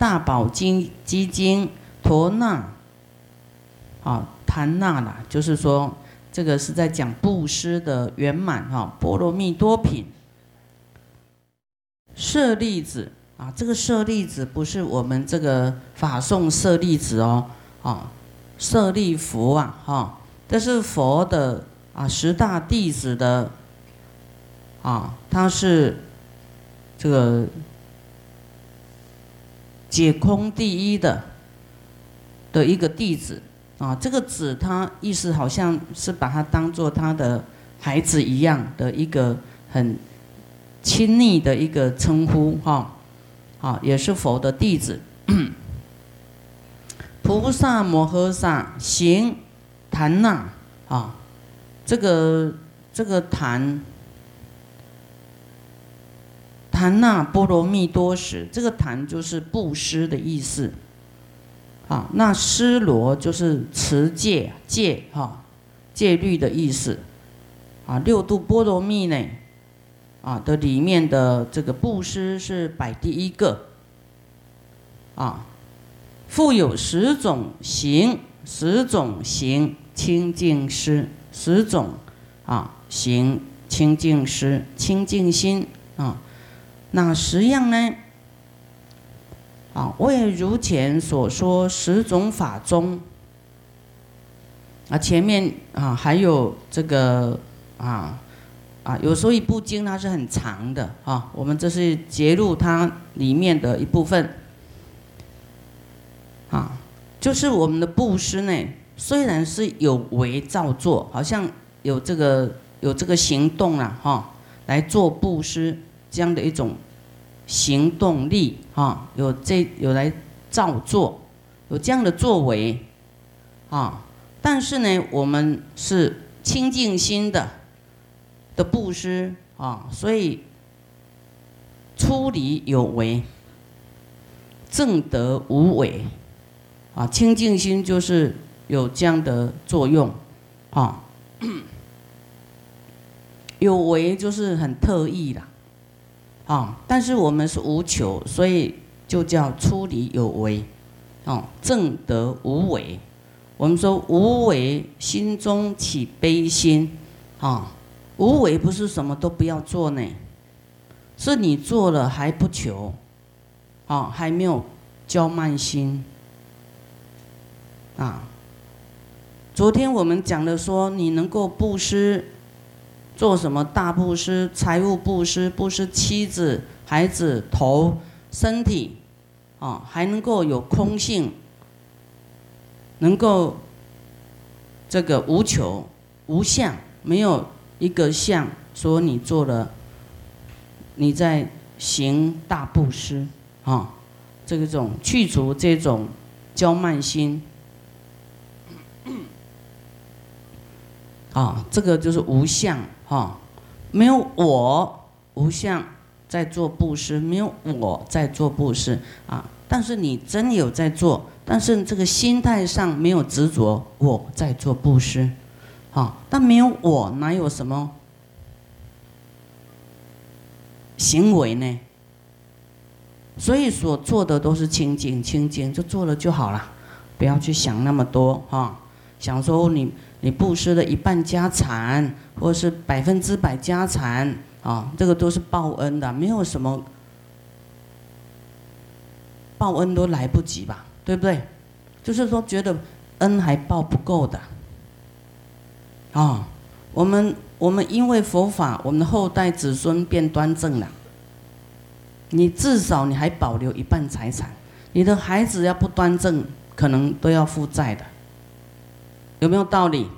[0.00, 1.68] 大宝金基金
[2.02, 2.64] 陀那，
[4.02, 5.94] 啊，檀那啦，就是说
[6.32, 10.06] 这个是在讲布施的圆满哈，波罗蜜多品。
[12.14, 17.44] 舍利子啊，这个舍利子不是我们这个法送舍利子哦，
[17.82, 18.10] 啊，
[18.56, 23.50] 舍利佛啊，哈，这是佛的啊，十大弟子的
[24.80, 26.02] 啊，他是
[26.96, 27.46] 这个。
[29.90, 31.22] 解空第一的
[32.52, 33.42] 的一个弟子
[33.78, 37.44] 啊，这个子他意思好像是把他当做他的
[37.80, 39.36] 孩子一样的一个
[39.70, 39.98] 很
[40.82, 42.92] 亲昵的一个称呼哈，
[43.60, 45.00] 啊，也是佛的弟子。
[47.22, 49.36] 菩萨摩诃萨行
[49.90, 50.48] 檀那
[50.88, 51.14] 啊，
[51.84, 52.54] 这个
[52.92, 53.80] 这个檀。
[56.80, 60.72] 檀那波罗蜜多时，这个檀就是布施的意思，
[61.88, 65.44] 啊，那施罗就是持戒戒哈
[65.92, 67.00] 戒律的意思，
[67.86, 69.26] 啊，六度波罗蜜呢，
[70.22, 73.66] 啊的里面的这个布施是摆第一个，
[75.16, 75.44] 啊，
[76.28, 81.90] 复有十种行，十种行清净施，十种
[82.46, 85.66] 啊行清净施清净心
[85.98, 86.16] 啊。
[86.92, 87.94] 那十样呢？
[89.72, 92.98] 啊，为如前所说十种法中，
[94.88, 97.38] 啊，前面啊还有这个
[97.78, 98.18] 啊
[98.82, 104.34] 啊，有时候一部经它是很长的啊，我们这是揭露它里面的一部分，
[106.50, 106.72] 啊，
[107.20, 108.52] 就是我们的布施呢，
[108.96, 111.48] 虽然是有为造作，好像
[111.82, 114.32] 有这个有这个行动了哈，
[114.66, 115.78] 来做布施。
[116.10, 116.74] 这样的一种
[117.46, 120.12] 行动力啊，有这有来
[120.50, 121.20] 造作，
[121.68, 122.78] 有这样的作为
[123.68, 124.02] 啊，
[124.42, 127.48] 但是呢，我们是清净心的
[128.56, 130.40] 的布施啊，所以
[131.96, 133.22] 出离有为，
[134.70, 136.04] 正德无为
[136.94, 138.34] 啊，清净心就是
[138.68, 140.10] 有这样的作用
[140.70, 141.04] 啊，
[143.58, 145.46] 有为就是很特意啦。
[146.50, 148.74] 啊，但是我们是无求，所以
[149.06, 150.64] 就叫出离有为，
[151.24, 152.98] 哦，正得无为。
[153.56, 156.98] 我们说无为，心中起悲心，
[157.38, 157.70] 啊，
[158.16, 160.02] 无为不是什么都不要做呢，
[161.16, 162.94] 是你做了还不求，
[163.86, 164.64] 啊，还没有
[165.06, 166.04] 骄慢心，
[167.96, 168.24] 啊。
[169.54, 172.24] 昨天我们讲的说，你能够布施。
[173.20, 177.98] 做什么大布施、财务布施、布施妻子、孩子、头、
[178.32, 178.96] 身体，
[179.58, 181.30] 啊，还能够有空性，
[183.00, 183.58] 能够
[184.88, 185.86] 这个无求、
[186.28, 187.46] 无相，没有
[187.78, 189.70] 一个相，说你做了，
[190.94, 193.26] 你在行大布施，
[193.64, 193.90] 啊，
[194.46, 196.08] 这个种去除这种
[196.54, 197.42] 骄慢心，
[201.34, 202.78] 啊，这个就是无相。
[203.10, 203.36] 啊，
[203.90, 205.00] 没有我
[205.34, 205.84] 无相
[206.28, 209.44] 在做布施，没有我在做布施啊。
[209.68, 215.28] 但是你真有在做，但是这个心态上没有执着我在做布施，
[215.92, 217.90] 啊，但没有我哪有什么
[220.96, 221.78] 行为呢？
[223.36, 226.70] 所以所做的都是清净清净，就做了就好了，
[227.18, 228.78] 不要去想那么多哈。
[229.18, 232.14] 想说你你布施了一半家产。
[232.40, 236.82] 或是百分之百家产啊，这个都是报恩的，没有什么
[239.58, 241.42] 报恩都来不及吧，对不对？
[242.02, 242.74] 就是说觉得
[243.18, 244.40] 恩还报不够的
[246.14, 246.48] 啊。
[246.94, 250.88] 我们我们因为佛法，我们的后代子孙变端正了，
[252.30, 254.50] 你至少你还保留一半财产，
[254.94, 256.42] 你的孩子要不端正，
[256.74, 258.02] 可能都要负债的，
[259.40, 260.08] 有没有道理？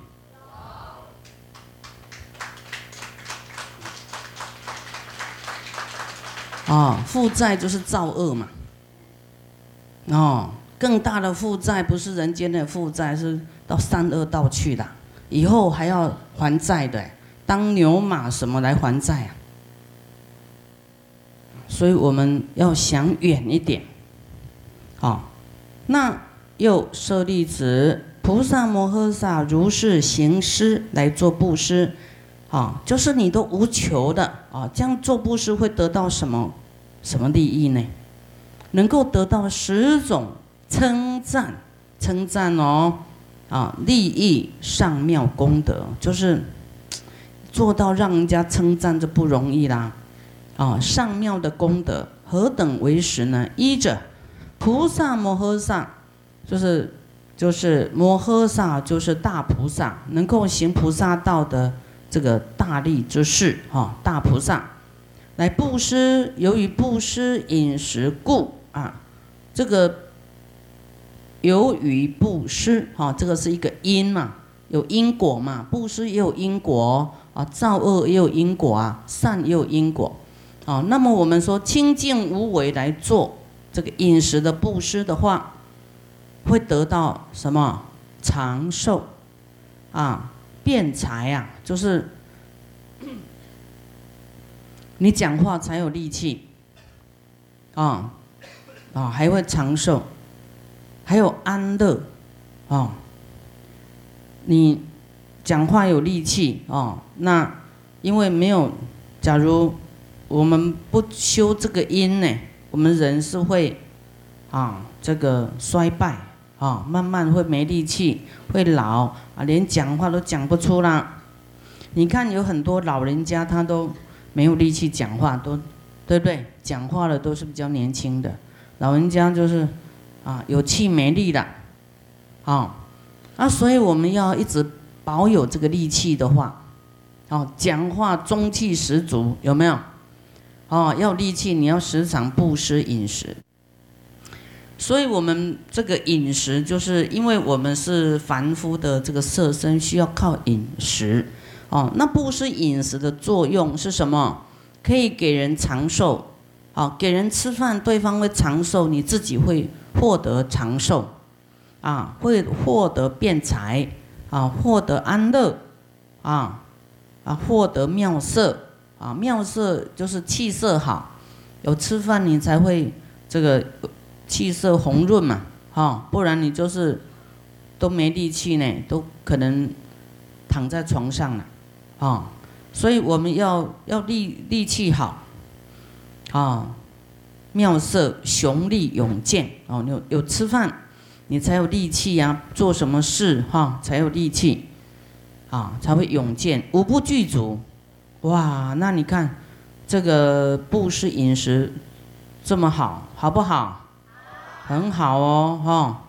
[6.67, 8.47] 哦，负债就是造恶嘛。
[10.07, 14.85] 哦，更大的负债不是人间的负债，是到三恶道去的，
[15.29, 17.03] 以后还要还债的，
[17.45, 19.35] 当牛马什么来还债啊？
[21.67, 23.81] 所以我们要想远一点。
[24.99, 25.31] 好，
[25.87, 26.21] 那
[26.57, 31.91] 又舍利子，菩萨摩诃萨如是行施来做布施。
[32.49, 36.53] 啊，就是你都无求的啊，这样做布施会得到什么
[37.01, 37.83] 什么利益呢？
[38.71, 40.27] 能够得到十种
[40.69, 41.55] 称赞，
[41.99, 42.99] 称赞哦，
[43.49, 46.43] 啊，利益上妙功德，就是
[47.51, 49.91] 做到让人家称赞就不容易啦，
[50.55, 53.49] 啊，上妙的功德何等为实呢？
[53.55, 53.97] 一者
[54.59, 55.89] 菩萨摩诃萨，
[56.47, 56.93] 就是
[57.35, 61.73] 就是摩诃萨，就是大菩萨，能够行菩萨道的
[62.09, 64.69] 这个大力之士，哈，大菩萨。
[65.35, 69.01] 来布施，由于布施饮食故啊，
[69.51, 69.95] 这个
[71.41, 74.35] 由于布施哈，这个是一个因嘛，
[74.69, 80.15] 有因果嘛，布施也有因果啊，造恶也有因果啊，善也有因果
[80.65, 80.85] 啊。
[80.87, 83.35] 那么我们说清净无为来做
[83.73, 85.55] 这个饮食的布施的话，
[86.45, 87.83] 会得到什么？
[88.21, 89.07] 长寿。
[89.91, 90.31] 啊，
[90.63, 92.09] 变财啊，就是。
[94.99, 96.47] 你讲话才有力气，
[97.73, 98.13] 啊，
[98.93, 100.03] 啊，还会长寿，
[101.03, 101.99] 还有安乐，
[102.69, 102.93] 啊，
[104.45, 104.81] 你
[105.43, 107.53] 讲话有力气，哦，那
[108.01, 108.71] 因为没有，
[109.19, 109.75] 假如
[110.29, 112.37] 我们不修这个因呢，
[112.71, 113.81] 我们人是会，
[114.51, 116.17] 啊，这个衰败，
[116.63, 118.21] 啊，慢慢会没力气，
[118.51, 119.05] 会老，
[119.35, 121.21] 啊，连讲话都讲不出啦。
[121.95, 123.89] 你看有很多老人家，他都。
[124.35, 125.55] 没有力气讲话，都
[126.07, 126.43] 对不对？
[126.63, 128.35] 讲话的都是比较年轻的，
[128.79, 129.67] 老人家就是
[130.23, 131.45] 啊有气没力的，
[132.43, 132.73] 啊，
[133.35, 134.65] 啊，所以我们要一直
[135.03, 136.63] 保有这个力气的话，
[137.29, 139.77] 哦，讲话中气十足，有没有？
[140.69, 143.37] 哦，要力气，你要时常布施饮食。
[144.83, 151.25] 所以我们这个饮食，就是因为我们是凡夫的这个色身，需要靠饮食。
[151.69, 154.41] 哦，那布施饮食的作用是什么？
[154.83, 156.25] 可以给人长寿，
[156.73, 159.69] 好，给人吃饭，对方会长寿，你自己会
[160.01, 161.07] 获得长寿，
[161.79, 163.87] 啊，会获得变财，
[164.31, 165.59] 啊，获得安乐，
[166.23, 166.61] 啊，
[167.23, 168.59] 啊，获得妙色，
[168.99, 171.11] 啊，妙色就是气色好，
[171.61, 172.91] 有吃饭你才会
[173.29, 173.65] 这个
[174.33, 175.41] 气色红润嘛，
[175.71, 176.99] 哈，不然你就是
[177.77, 179.69] 都没力气呢，都可能
[180.49, 181.45] 躺在床上了。
[181.99, 182.31] 啊，
[182.73, 185.21] 所以我们要要力力气好，
[186.31, 186.65] 啊，
[187.51, 190.81] 妙色雄力勇健哦，有有吃饭，
[191.27, 194.65] 你才有力气呀，做什么事哈才有力气，
[195.51, 197.59] 啊才会勇健，五不具足，
[198.21, 199.35] 哇，那你看
[199.85, 201.71] 这个布施饮食
[202.43, 203.82] 这么好，好不好？
[204.65, 205.99] 很好哦，哈。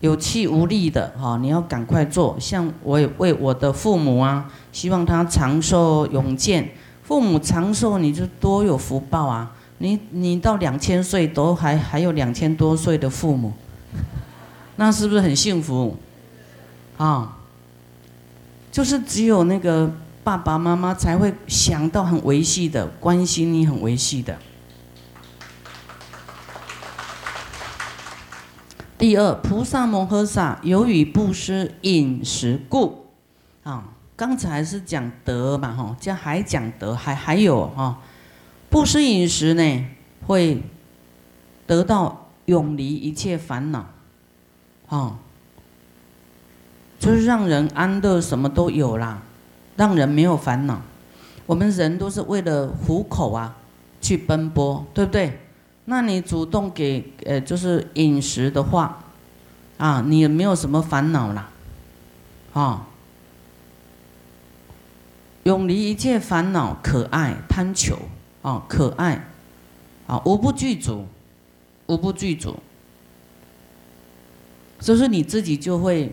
[0.00, 2.36] 有气无力的哈，你要赶快做。
[2.38, 6.72] 像我也为我的父母啊，希望他长寿永健。
[7.02, 9.52] 父母长寿，你就多有福报啊！
[9.78, 13.52] 你你到两千岁都还还有两千多岁的父母，
[14.76, 15.96] 那是不是很幸福？
[16.96, 17.38] 啊，
[18.70, 19.90] 就是只有那个
[20.22, 24.36] 爸爸妈妈才会想到很维系的关心你，很维系的。
[29.04, 33.04] 第二，菩萨摩诃萨由于布施饮食故，
[33.62, 33.84] 啊，
[34.16, 37.98] 刚才是讲德嘛，哈，这还讲德，还还有哈，
[38.70, 39.86] 布施饮食呢，
[40.26, 40.62] 会
[41.66, 43.84] 得到永离一切烦恼，
[44.88, 45.18] 啊，
[46.98, 49.20] 就是让人安乐，什么都有啦，
[49.76, 50.80] 让人没有烦恼。
[51.44, 53.54] 我们人都是为了糊口啊，
[54.00, 55.40] 去奔波，对不对？
[55.86, 59.04] 那你主动给呃，就是饮食的话，
[59.76, 61.50] 啊，你也没有什么烦恼啦，
[62.54, 62.86] 啊，
[65.42, 67.98] 永离一切烦恼，可爱贪求
[68.40, 69.26] 啊，可爱
[70.06, 71.06] 啊，无不具足，
[71.86, 72.56] 无不具足，
[74.80, 76.10] 就是你自己就会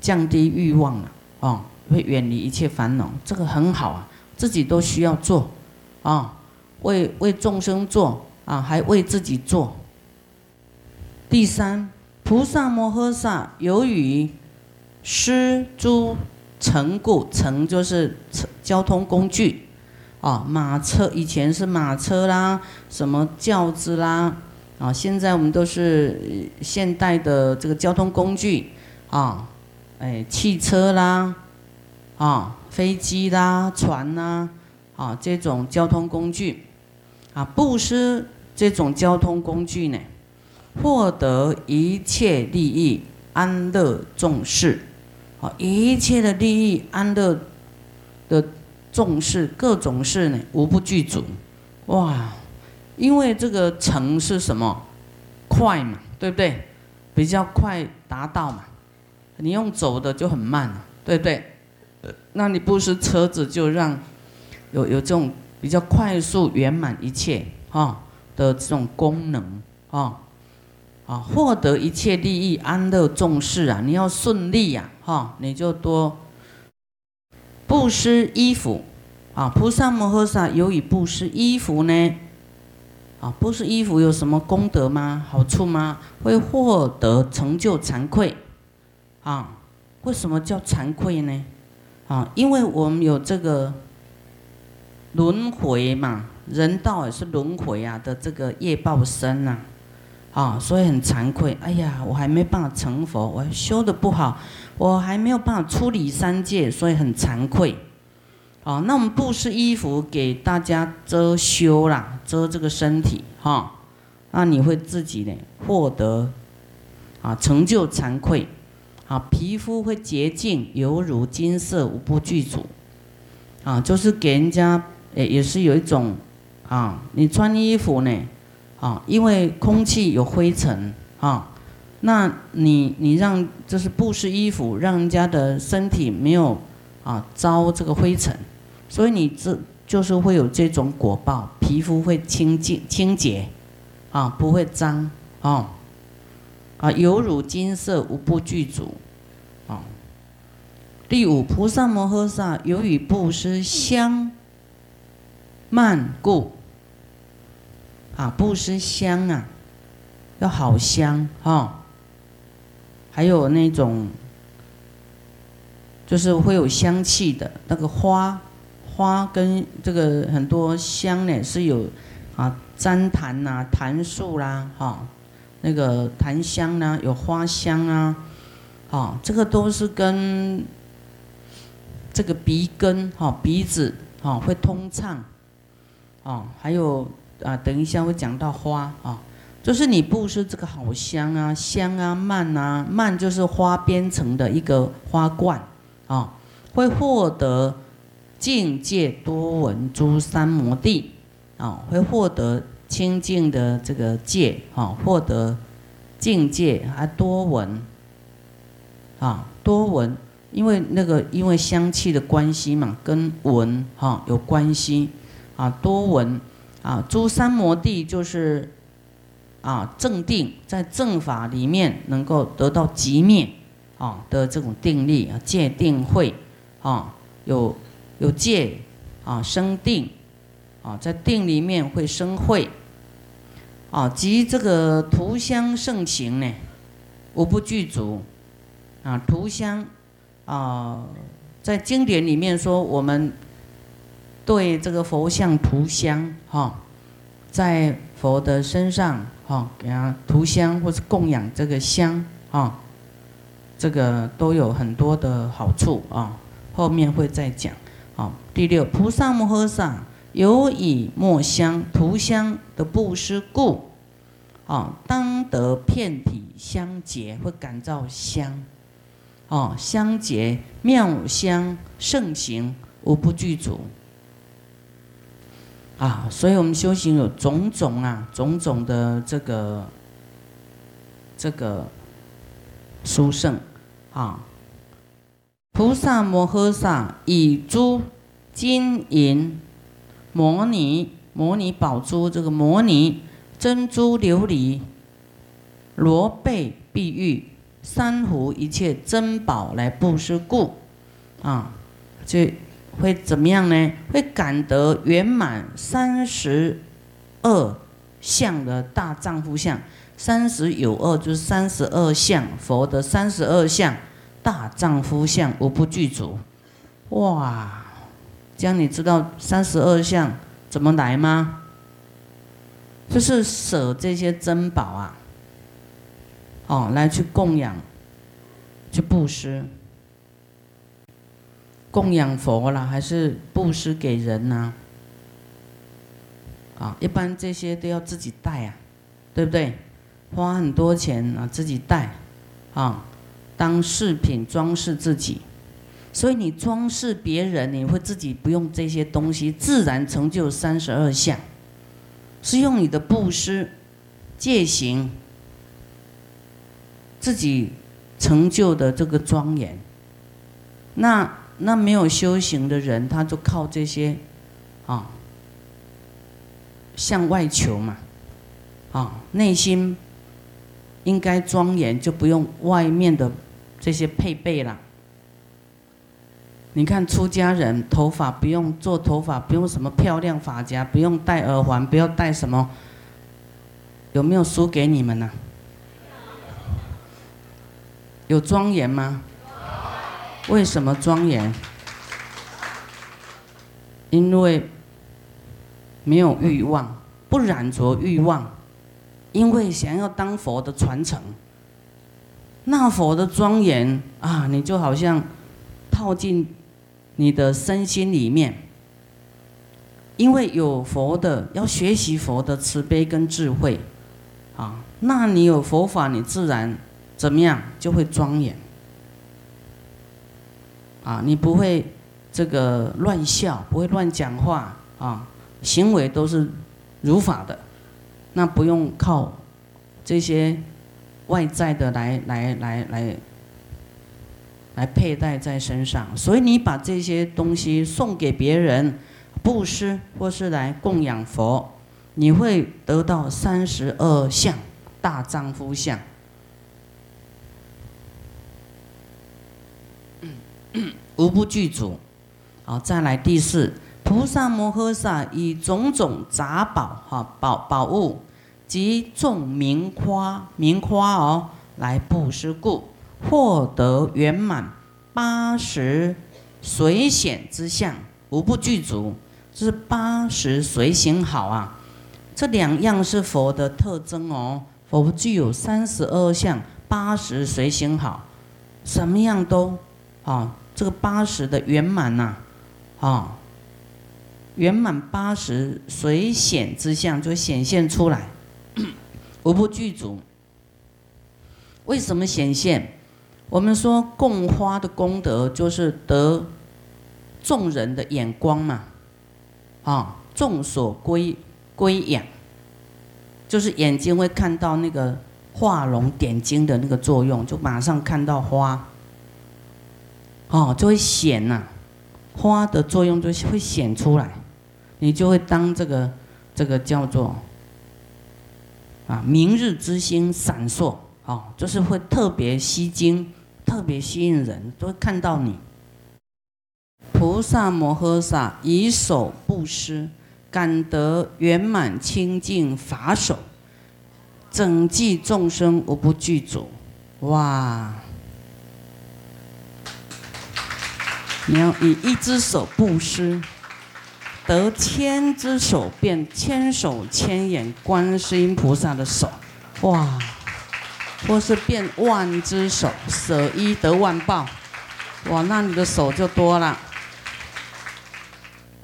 [0.00, 5.50] 降低欲望了，啊，会远离一切烦恼，这个很好啊，自己都需要做，
[6.02, 6.38] 啊，
[6.80, 8.24] 为为众生做。
[8.50, 9.76] 啊，还为自己做。
[11.28, 11.88] 第三，
[12.24, 14.28] 菩萨摩诃萨由于
[15.04, 16.16] 施诸
[16.58, 18.16] 乘故，乘就是
[18.60, 19.68] 交通工具，
[20.20, 24.36] 啊，马车以前是马车啦，什么轿子啦，
[24.80, 28.70] 啊，现在我们都是现代的这个交通工具，
[29.10, 29.46] 啊，
[30.00, 31.36] 哎，汽车啦，
[32.18, 34.48] 啊，飞机啦，船啦，
[34.96, 36.64] 啊，这种交通工具，
[37.32, 38.26] 啊，布施。
[38.54, 39.98] 这种交通工具呢，
[40.82, 43.02] 获得一切利益、
[43.32, 44.80] 安乐重视，
[45.40, 47.38] 啊，一切的利益、安乐
[48.28, 48.44] 的
[48.92, 51.24] 重视，各种事呢，无不具足。
[51.86, 52.32] 哇，
[52.96, 54.86] 因为这个成是什么？
[55.48, 56.68] 快嘛，对不对？
[57.14, 58.64] 比较快达到嘛。
[59.38, 61.42] 你用走的就很慢了，对不对？
[62.34, 63.98] 那你不是车子就让
[64.72, 68.02] 有有这种比较快速圆满一切哈
[68.40, 70.16] 的这种功能啊
[71.06, 76.16] 啊，获得一切利益安乐重视啊，你要顺利呀哈，你就多
[77.66, 78.82] 布施衣服
[79.34, 79.50] 啊。
[79.54, 82.14] 菩萨摩诃萨有以布施衣服呢。
[83.20, 85.26] 啊，布施衣服有什么功德吗？
[85.28, 85.98] 好处吗？
[86.22, 88.34] 会获得成就惭愧，
[89.22, 89.58] 啊，
[90.04, 91.44] 为什么叫惭愧呢？
[92.08, 93.74] 啊，因为我们有这个
[95.12, 99.58] 轮回嘛，人道也是轮回啊的这个业报身呐，
[100.32, 101.56] 啊，所以很惭愧。
[101.60, 104.38] 哎呀，我还没办法成佛，我修的不好，
[104.76, 107.76] 我还没有办法出离三界，所以很惭愧。
[108.62, 113.72] 啊，那我们布施衣服给大家遮羞啦，遮这个身体哈，
[114.32, 115.32] 那你会自己呢
[115.66, 116.30] 获得
[117.22, 118.46] 啊成就惭愧，
[119.08, 122.66] 啊皮肤会洁净，犹如金色无不具足，
[123.64, 126.14] 啊就是给人家诶也是有一种
[126.70, 128.18] 啊你穿衣服呢
[128.78, 131.50] 啊因为空气有灰尘啊，
[132.00, 136.58] 那你你让就是布施衣服，让人家的身体没有
[137.04, 138.34] 啊遭这个灰尘。
[138.88, 143.48] 所以你这就是会有这种果报，皮肤会清净清洁，
[144.12, 145.10] 啊，不会脏，
[145.42, 145.70] 啊，
[146.78, 148.94] 啊，犹如金色无不具足，
[149.68, 149.82] 啊。
[151.08, 154.30] 第五，菩萨摩诃萨由于布施香
[155.68, 156.52] 曼故，
[158.20, 159.46] 啊，布施香啊，
[160.40, 161.80] 要好香哈，
[163.10, 164.08] 还有那种
[166.06, 168.38] 就是会有香气的那个花。
[168.94, 171.86] 花跟这个很多香呢是有
[172.36, 175.06] 啊，旃檀呐、檀树啦，哈，
[175.62, 178.16] 那个檀香呢，有花香啊，
[178.90, 180.62] 啊，这个都是跟
[182.12, 185.24] 这个鼻根哈、鼻子哈会通畅，
[186.22, 187.10] 啊，还有
[187.44, 189.18] 啊，等一下会讲到花啊，
[189.62, 195.62] 就是你布施这个好香啊、香啊、蔓啊，蔓就是花编成的一个花冠
[196.06, 196.32] 啊，
[196.74, 197.74] 会获得。
[198.40, 201.10] 境界多闻诸三摩地，
[201.58, 205.54] 啊，会获得清净的这个界，啊，获得
[206.18, 207.82] 境界还多闻，
[209.18, 210.16] 啊，多闻，
[210.52, 215.10] 因为那个因为香气的关系嘛，跟闻哈有关系，
[215.56, 216.40] 啊，多闻，
[216.82, 218.72] 啊，诸三摩地就是
[219.62, 223.48] 啊正定，在正法里面能够得到极灭，
[223.98, 226.34] 啊的这种定力啊，界定慧，
[226.82, 227.76] 啊有。
[228.20, 228.76] 有戒
[229.24, 230.10] 啊，生定
[230.82, 232.68] 啊，在定里面会生慧
[233.90, 236.52] 啊，及这个图香盛行呢，
[237.32, 238.20] 无不具足
[239.02, 239.16] 啊。
[239.26, 239.86] 图香
[240.44, 241.06] 啊，
[241.62, 243.32] 在经典里面说，我们
[244.50, 246.74] 对这个佛像涂香哈，
[247.52, 252.76] 在佛的身上哈，给他涂香或是供养这个香啊，
[253.78, 256.36] 这个都有很多的好处啊，
[256.74, 257.72] 后面会再讲。
[258.52, 260.02] 第六，菩萨摩诃萨
[260.32, 263.88] 有以墨香涂香的布施故，
[264.66, 268.64] 啊，当得片体香洁，会感召香，
[269.46, 273.78] 哦，香洁妙香盛行，无不具足。
[276.00, 279.86] 啊，所以我们修行有种种啊，种种的这个
[281.36, 281.86] 这个
[283.04, 283.60] 殊胜，
[284.14, 284.40] 啊，
[285.72, 288.00] 菩萨摩诃萨以诸
[288.54, 289.60] 金银、
[290.32, 293.20] 摩尼、摩尼宝珠，这个摩尼、
[293.58, 294.80] 珍珠、琉璃、
[295.96, 297.46] 罗贝、碧玉、
[297.82, 300.76] 珊瑚，一切珍宝来布施故，
[301.42, 301.72] 啊，
[302.24, 302.54] 这
[303.00, 303.92] 会怎么样呢？
[304.12, 306.80] 会感得圆满三十
[307.42, 307.76] 二
[308.20, 309.80] 相的大丈夫相，
[310.16, 313.96] 三十有二就是三十二相，佛的三十二相
[314.42, 316.38] 大丈夫相无不具足，
[317.08, 317.84] 哇！
[318.56, 320.30] 这样你知道三十二相
[320.68, 321.62] 怎么来吗？
[323.08, 325.16] 就是舍这些珍宝啊，
[326.66, 327.74] 哦，来去供养，
[328.92, 329.64] 去布施，
[331.90, 334.72] 供养佛啦，还是布施给人呢？
[336.78, 338.74] 啊，一般这些都要自己带啊，
[339.34, 339.76] 对不对？
[340.34, 342.14] 花很多钱啊，自己带，
[342.72, 343.04] 啊，
[343.56, 345.40] 当饰品装饰自己。
[346.12, 351.38] 所以你装饰别人，你会自己不用这些东西，自然成就三十二相。
[352.42, 353.70] 是用你的布施、
[354.38, 355.10] 戒行，
[357.20, 357.72] 自己
[358.18, 359.78] 成就的这个庄严。
[360.94, 364.16] 那那没有修行的人，他就靠这些，
[364.86, 365.06] 啊，
[366.96, 367.96] 向外求嘛，
[368.92, 369.96] 啊，内心
[371.04, 373.30] 应该庄严，就不用外面的
[373.78, 374.78] 这些配备了。
[376.72, 382.70] 你看出家人头发不用做头发，不用什么漂亮发夹，不用戴耳环，不要戴什么，
[384.12, 385.30] 有没有输给你们呢？
[388.28, 389.20] 有庄严吗？
[390.48, 391.52] 为什么庄严？
[394.10, 394.68] 因为
[396.04, 396.96] 没有欲望，
[397.28, 398.50] 不染着欲望，
[399.32, 401.20] 因为想要当佛的传承，
[402.64, 405.22] 那佛的庄严啊，你就好像
[405.90, 406.46] 套进。
[407.16, 408.62] 你的身心里面，
[410.16, 413.78] 因为有佛的，要学习佛的慈悲跟智慧，
[414.56, 416.78] 啊，那你有佛法，你自然
[417.18, 418.56] 怎么样就会庄严，
[421.04, 421.84] 啊，你不会
[422.32, 425.26] 这个乱笑，不会乱讲话，啊，
[425.62, 426.48] 行为都是
[427.00, 427.58] 如法的，
[428.32, 429.32] 那不用靠
[430.04, 430.56] 这些
[431.26, 433.16] 外在的来来来来。
[434.76, 438.98] 来佩戴在身上，所以你把这些东西送给别人，
[439.42, 441.68] 布施或是来供养佛，
[442.14, 444.54] 你会得到三十二相
[445.02, 445.98] 大丈夫相。
[451.16, 451.98] 无不具足。
[452.64, 453.72] 好，再来第四，
[454.04, 458.20] 菩萨摩诃萨以种种杂宝哈宝宝物
[458.66, 462.84] 及众名花名花哦来布施故。
[463.28, 464.72] 获得圆满
[465.12, 466.16] 八十
[466.62, 467.94] 随显之相，
[468.30, 469.14] 无不具足。
[469.52, 471.76] 这是八十随行好啊，
[472.34, 474.62] 这两样是佛的特征哦。
[474.88, 476.58] 佛具有三十二相，
[476.88, 478.24] 八十随行好，
[478.84, 479.76] 什么样都
[480.24, 482.36] 啊，这个八十的圆满呐，
[483.00, 483.36] 啊，
[484.56, 488.28] 圆满八十随显之相就显现出来，
[489.44, 490.18] 无不具足。
[491.84, 492.94] 为什么显现？
[493.50, 496.46] 我们说供花的功德就是得
[497.42, 498.84] 众人的眼光嘛，
[499.84, 501.36] 啊，众所归
[501.76, 502.24] 归养，
[503.46, 505.18] 就是眼睛会看到那个
[505.52, 508.88] 画龙点睛的那个作用，就马上看到花，
[510.50, 511.62] 哦，就会显呐，
[512.36, 514.30] 花的作用就会显出来，
[514.98, 516.12] 你就会当这个
[516.54, 517.34] 这个叫做
[519.06, 523.32] 啊明日之星闪烁，哦，就是会特别吸睛。
[523.62, 525.54] 特别吸引人，都会看到你。
[527.12, 530.08] 菩萨摩诃萨以手布施，
[530.50, 533.38] 感得圆满清净法手，
[534.50, 536.68] 整济众生无不具足。
[537.20, 537.94] 哇！
[541.52, 543.42] 你要以一只手布施，
[544.46, 549.28] 得千只手变千手千眼观世音菩萨的手。
[549.80, 550.16] 哇！
[551.26, 554.46] 或是变万只手，舍一得万报，
[555.28, 556.78] 哇，那你的手就多了。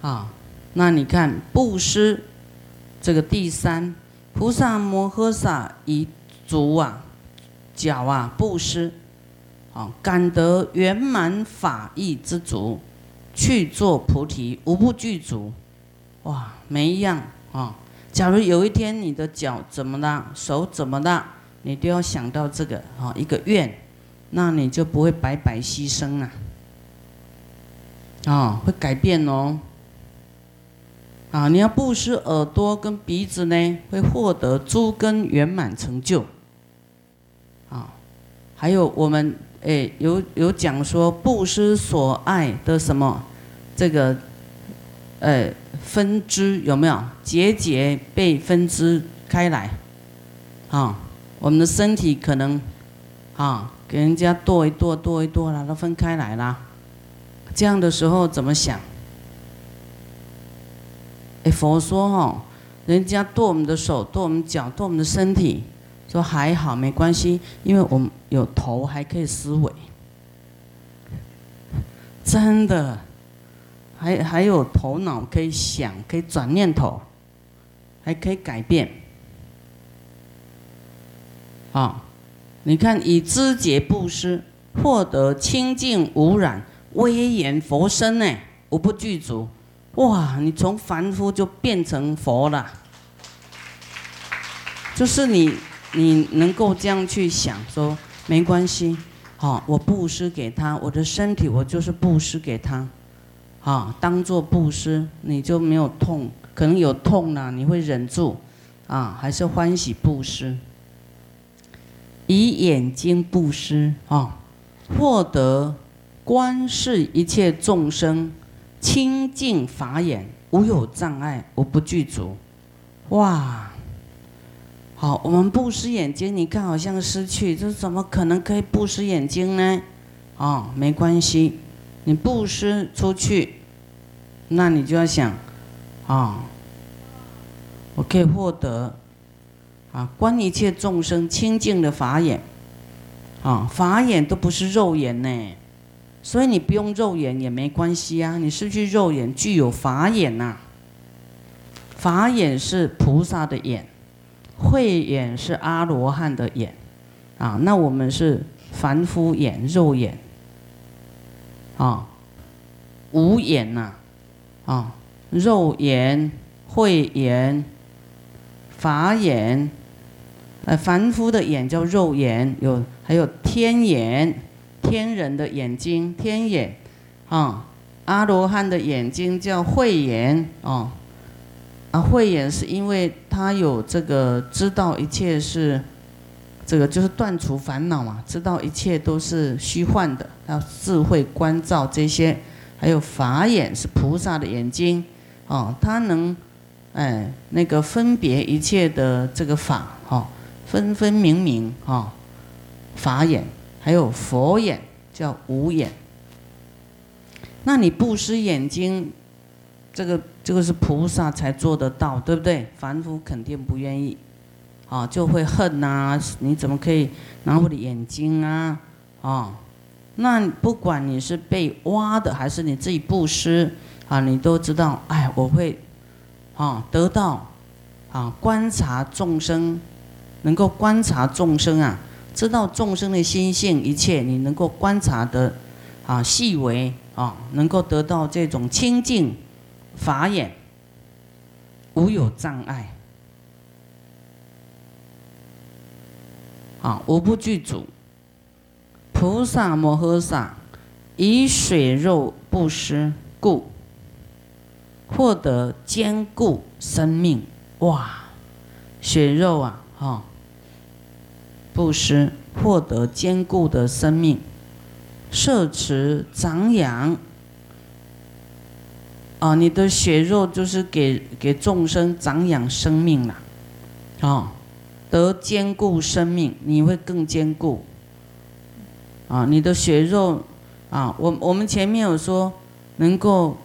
[0.02, 0.26] 啊，
[0.72, 2.24] 那你看布施，
[3.00, 3.94] 这个第三，
[4.34, 6.08] 菩萨摩诃萨以
[6.48, 7.00] 足啊、
[7.76, 8.92] 脚啊布施，
[9.76, 12.80] 啊，感得圆满法意之足，
[13.34, 15.52] 去做菩提，无不具足。
[16.22, 17.20] 哇，每一样
[17.52, 17.74] 啊，
[18.10, 21.26] 假如有一天你的脚怎么了，手怎么了？
[21.60, 23.70] 你都要想到这个啊，一个愿，
[24.30, 26.32] 那你就不会白白牺牲啊，
[28.24, 29.58] 啊，会改变哦。
[31.32, 36.24] 啊，你要布施耳朵跟鼻子呢，会获得诸根圆满成就。
[37.68, 37.92] 啊，
[38.54, 39.36] 还有我们
[39.66, 43.22] 诶，有有讲说布施所爱的什么，
[43.76, 44.16] 这个，
[45.20, 45.52] 呃，
[45.82, 49.70] 分支有没有节节被分支开来？
[50.70, 50.96] 啊。
[51.38, 52.58] 我们的身体可能，
[53.36, 56.56] 啊，给人家剁一剁，剁一剁了，都分开来了。
[57.54, 58.80] 这样的时候怎么想？
[61.44, 62.42] 哎，佛说哈，
[62.86, 65.62] 人家剁我们的手，剁我们脚，剁我们的身体，
[66.08, 69.72] 说还好没关系，因为我们有头还可以思维。
[72.24, 72.98] 真的，
[73.98, 77.00] 还还有头脑可以想，可以转念头，
[78.04, 78.88] 还可以改变。
[81.72, 82.02] 啊，
[82.64, 84.42] 你看以知觉布施，
[84.82, 86.64] 获得清净无染
[86.94, 88.36] 威严佛身呢，
[88.70, 89.48] 无不具足。
[89.96, 92.70] 哇，你从凡夫就变成佛了。
[94.94, 95.54] 就是你
[95.96, 98.94] 你能够这样去想说，没关系，
[99.38, 102.86] 好，我布施给他，我的身体我就是布施给他，
[103.62, 108.36] 啊，当做布施，你就没有痛，可能有痛呢，你会忍住，
[108.86, 110.56] 啊，还是欢喜布施，
[112.26, 114.38] 以眼睛布施啊，
[114.98, 115.74] 获得
[116.24, 118.30] 观视一切众生
[118.80, 122.36] 清净法眼，无有障碍，无不具足，
[123.08, 123.70] 哇！
[124.98, 129.82] 好，我们布施眼睛，你看好像失去，这怎么可能可以布施眼睛呢？
[130.38, 131.58] 啊，没关系，
[132.04, 133.56] 你布施出去，
[134.48, 135.34] 那你就要想，
[136.06, 136.42] 啊，
[137.94, 138.96] 我可以获得，
[139.92, 142.40] 啊，观一切众生清净的法眼，
[143.42, 145.52] 啊，法眼都不是肉眼呢，
[146.22, 150.56] 所以你不用肉眼也没关系啊，你失去肉眼，具有法眼呐，
[151.94, 153.86] 法眼是菩萨的眼。
[154.58, 156.72] 慧眼是阿罗汉的眼，
[157.38, 158.42] 啊，那我们是
[158.72, 160.16] 凡夫眼、肉眼，
[161.76, 162.06] 啊，
[163.12, 163.92] 无眼呐，
[164.64, 164.94] 啊，
[165.30, 166.30] 肉眼、
[166.68, 167.64] 慧眼、
[168.70, 169.70] 法眼，
[170.64, 174.34] 呃，凡夫的眼叫肉眼，有还有天眼，
[174.82, 176.74] 天人的眼睛天眼，
[177.28, 177.66] 啊，
[178.06, 180.92] 阿罗汉的眼睛叫慧眼，啊。
[182.00, 185.80] 慧眼是因为他有这个知道一切是，
[186.66, 192.36] 这个就是断除烦恼嘛，知道一切都是虚幻的，要智慧关照这些，
[192.78, 195.04] 还有法眼是菩萨的眼睛，
[195.46, 196.36] 哦，他能，
[196.92, 200.26] 哎，那个分别一切的这个法，哦，
[200.66, 202.10] 分分明明，哦，
[202.94, 203.44] 法眼，
[203.80, 204.80] 还有佛眼
[205.12, 205.90] 叫无眼，
[207.64, 209.12] 那你布施眼睛。
[209.96, 212.70] 这个这个是菩萨才做得到，对不对？
[212.76, 214.16] 凡夫肯定不愿意，
[214.88, 216.16] 啊，就会恨呐！
[216.38, 217.10] 你怎么可以
[217.42, 218.78] 拿我的眼睛啊？
[219.22, 219.52] 啊，
[220.14, 223.74] 那不管你是被挖的还是你自己布施
[224.08, 225.76] 啊，你都知道，哎，我会
[226.54, 227.44] 啊得到
[228.12, 229.80] 啊观察众生，
[230.42, 231.98] 能够观察众生啊，
[232.32, 235.52] 知道众生的心性一切，你能够观察的
[236.06, 239.34] 啊细微啊，能够得到这种清净。
[239.96, 240.52] 法眼
[241.94, 242.94] 无有障碍，
[246.82, 247.86] 啊，无不具足。
[249.12, 250.54] 菩萨摩诃萨
[251.16, 253.70] 以水肉布施故，
[255.08, 257.42] 获得坚固生命。
[257.78, 258.24] 哇，
[259.00, 260.22] 血肉啊，哈，
[261.72, 262.30] 布施
[262.62, 264.38] 获得坚固的生命，
[265.30, 267.16] 摄持长养。
[269.38, 273.34] 啊，你的血肉就是给给众生长养生命了，
[274.20, 274.52] 啊，
[275.10, 277.84] 得坚固生命，你会更坚固。
[279.28, 280.40] 啊，你的血肉，
[280.88, 282.52] 啊，我我们前面有说，
[282.96, 283.56] 能够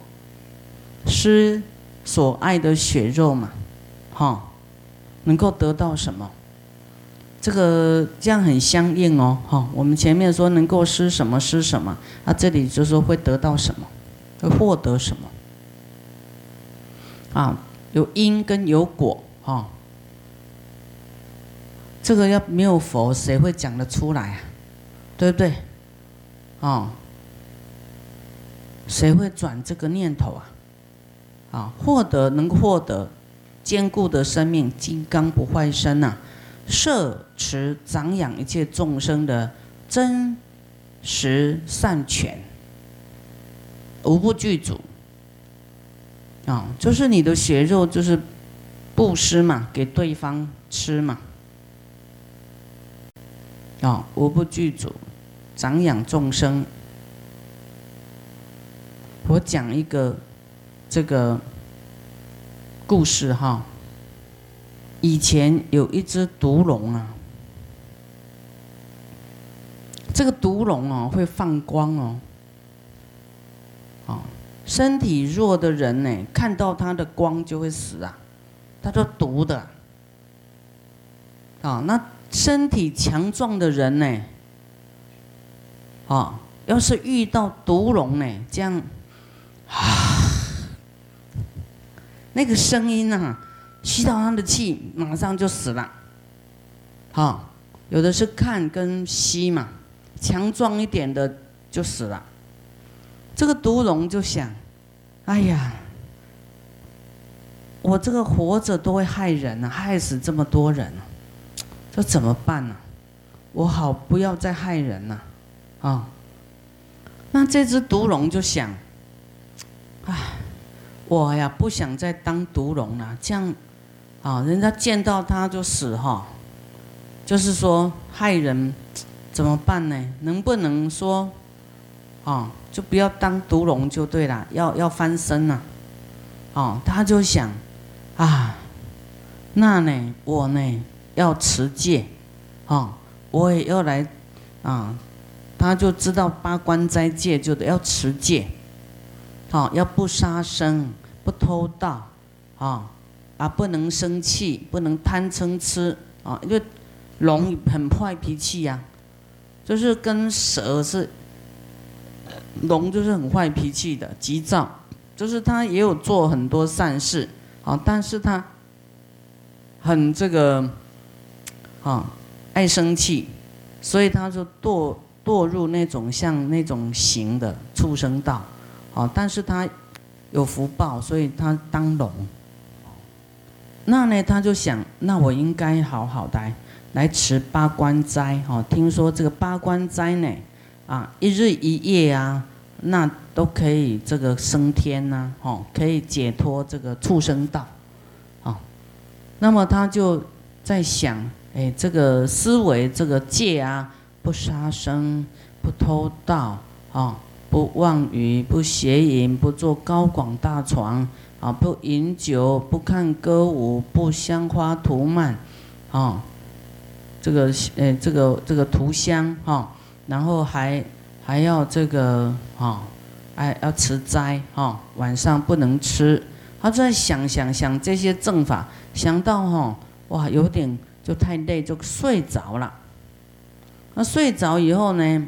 [1.06, 1.62] 施
[2.04, 3.50] 所爱的血肉嘛，
[4.12, 4.50] 哈，
[5.24, 6.30] 能够得到什么？
[7.40, 13.86] 这个这样很相应哦，哈，我们前面说能够施什么施什么，啊，这里就说会得到什么，
[14.42, 15.28] 会获得什么。
[17.32, 17.56] 啊，
[17.92, 19.68] 有因跟有果，哈，
[22.02, 24.40] 这个要没有佛，谁会讲得出来啊？
[25.16, 25.54] 对不对？
[26.60, 26.90] 啊，
[28.86, 30.50] 谁会转这个念头啊？
[31.52, 33.08] 啊，获得能获得
[33.62, 36.16] 坚固的生命，金刚不坏身呐，
[36.66, 39.50] 摄持长养一切众生的
[39.88, 40.36] 真
[41.02, 42.38] 实善权，
[44.04, 44.80] 无不具足。
[46.46, 48.18] 啊，就是你的血肉，就是
[48.94, 51.18] 布施嘛，给对方吃嘛。
[53.80, 54.92] 啊，无不具足，
[55.56, 56.64] 长养众生。
[59.28, 60.16] 我讲一个
[60.88, 61.40] 这个
[62.86, 63.64] 故事哈。
[65.00, 67.08] 以前有一只毒龙啊，
[70.14, 72.20] 这个毒龙哦会放光哦，
[74.64, 78.16] 身体弱的人呢，看到他的光就会死啊，
[78.80, 79.66] 他都毒的。
[81.62, 84.20] 啊，那身体强壮的人呢，
[86.08, 88.82] 啊，要是遇到毒龙呢，这样，
[89.68, 89.76] 啊，
[92.34, 93.38] 那个声音啊，
[93.82, 95.90] 吸到他的气，马上就死了。
[97.12, 97.52] 好，
[97.90, 99.68] 有的是看跟吸嘛，
[100.20, 101.32] 强壮一点的
[101.70, 102.22] 就死了。
[103.34, 104.50] 这个毒龙就想。
[105.24, 105.72] 哎呀，
[107.80, 110.92] 我这个活着都会害人啊，害死这么多人
[111.94, 112.74] 这怎么办呢？
[113.52, 115.22] 我好不要再害人了，
[115.80, 116.08] 啊！
[117.30, 118.74] 那这只毒龙就想，
[120.06, 120.16] 唉，
[121.06, 123.54] 我呀不想再当毒龙了，这样，
[124.22, 126.26] 啊，人家见到他就死哈，
[127.24, 128.74] 就是说害人，
[129.32, 130.04] 怎么办呢？
[130.22, 131.30] 能不能说，
[132.24, 135.60] 哦，就不要当毒龙就对了，要要翻身呐，
[136.54, 137.50] 哦，他就想，
[138.16, 138.56] 啊，
[139.54, 140.82] 那呢，我呢
[141.14, 142.06] 要持戒，
[142.66, 142.94] 哦。
[143.30, 144.06] 我也要来，
[144.62, 144.94] 啊，
[145.56, 148.46] 他就知道八关斋戒就得要持戒，
[149.52, 150.92] 哦，要不杀生，
[151.24, 152.06] 不偷盗，
[152.58, 152.84] 啊，
[153.38, 156.60] 啊，不能生气，不能贪嗔痴，啊，因为
[157.20, 158.78] 龙很坏脾气呀，
[159.64, 161.08] 就是跟蛇是，
[162.62, 164.70] 龙就是很坏脾气的，急躁，
[165.16, 167.28] 就是他也有做很多善事，
[167.64, 168.44] 啊，但是他
[169.80, 170.70] 很这个，
[171.82, 172.04] 啊。
[172.54, 173.26] 爱生气，
[173.80, 178.42] 所以他就堕堕入那种像那种形的畜生道，
[178.94, 179.66] 啊，但是他
[180.32, 182.12] 有福报，所以他当龙。
[183.86, 186.38] 那呢，他就想，那我应该好好的
[186.92, 190.28] 来持八关斋，哦，听说这个八关斋呢，
[190.92, 192.44] 啊，一日一夜啊，
[192.82, 197.66] 那都可以这个升天呐，哦，可以解脱这个畜生道，
[198.42, 198.54] 哦，
[199.38, 200.22] 那么他就
[200.62, 201.16] 在想。
[201.54, 203.90] 哎，这个思维，这个戒啊，
[204.22, 205.24] 不杀生，
[205.62, 206.58] 不偷盗，
[206.92, 207.16] 啊，
[207.50, 211.08] 不妄语，不邪淫，不做高广大床，
[211.40, 215.36] 啊，不饮酒，不看歌舞，不香花涂蔓，
[215.90, 216.22] 啊，
[217.22, 219.70] 这个，哎，这个，这个涂香，哈，
[220.06, 220.84] 然后还
[221.24, 222.82] 还要这个，哈，
[223.34, 226.22] 还要吃斋，哈，晚上不能吃。
[226.60, 229.76] 他在想想想这些正法，想到哈，
[230.08, 230.78] 哇，有点。
[231.04, 232.72] 就太累，就睡着了。
[233.94, 235.26] 那睡着以后呢？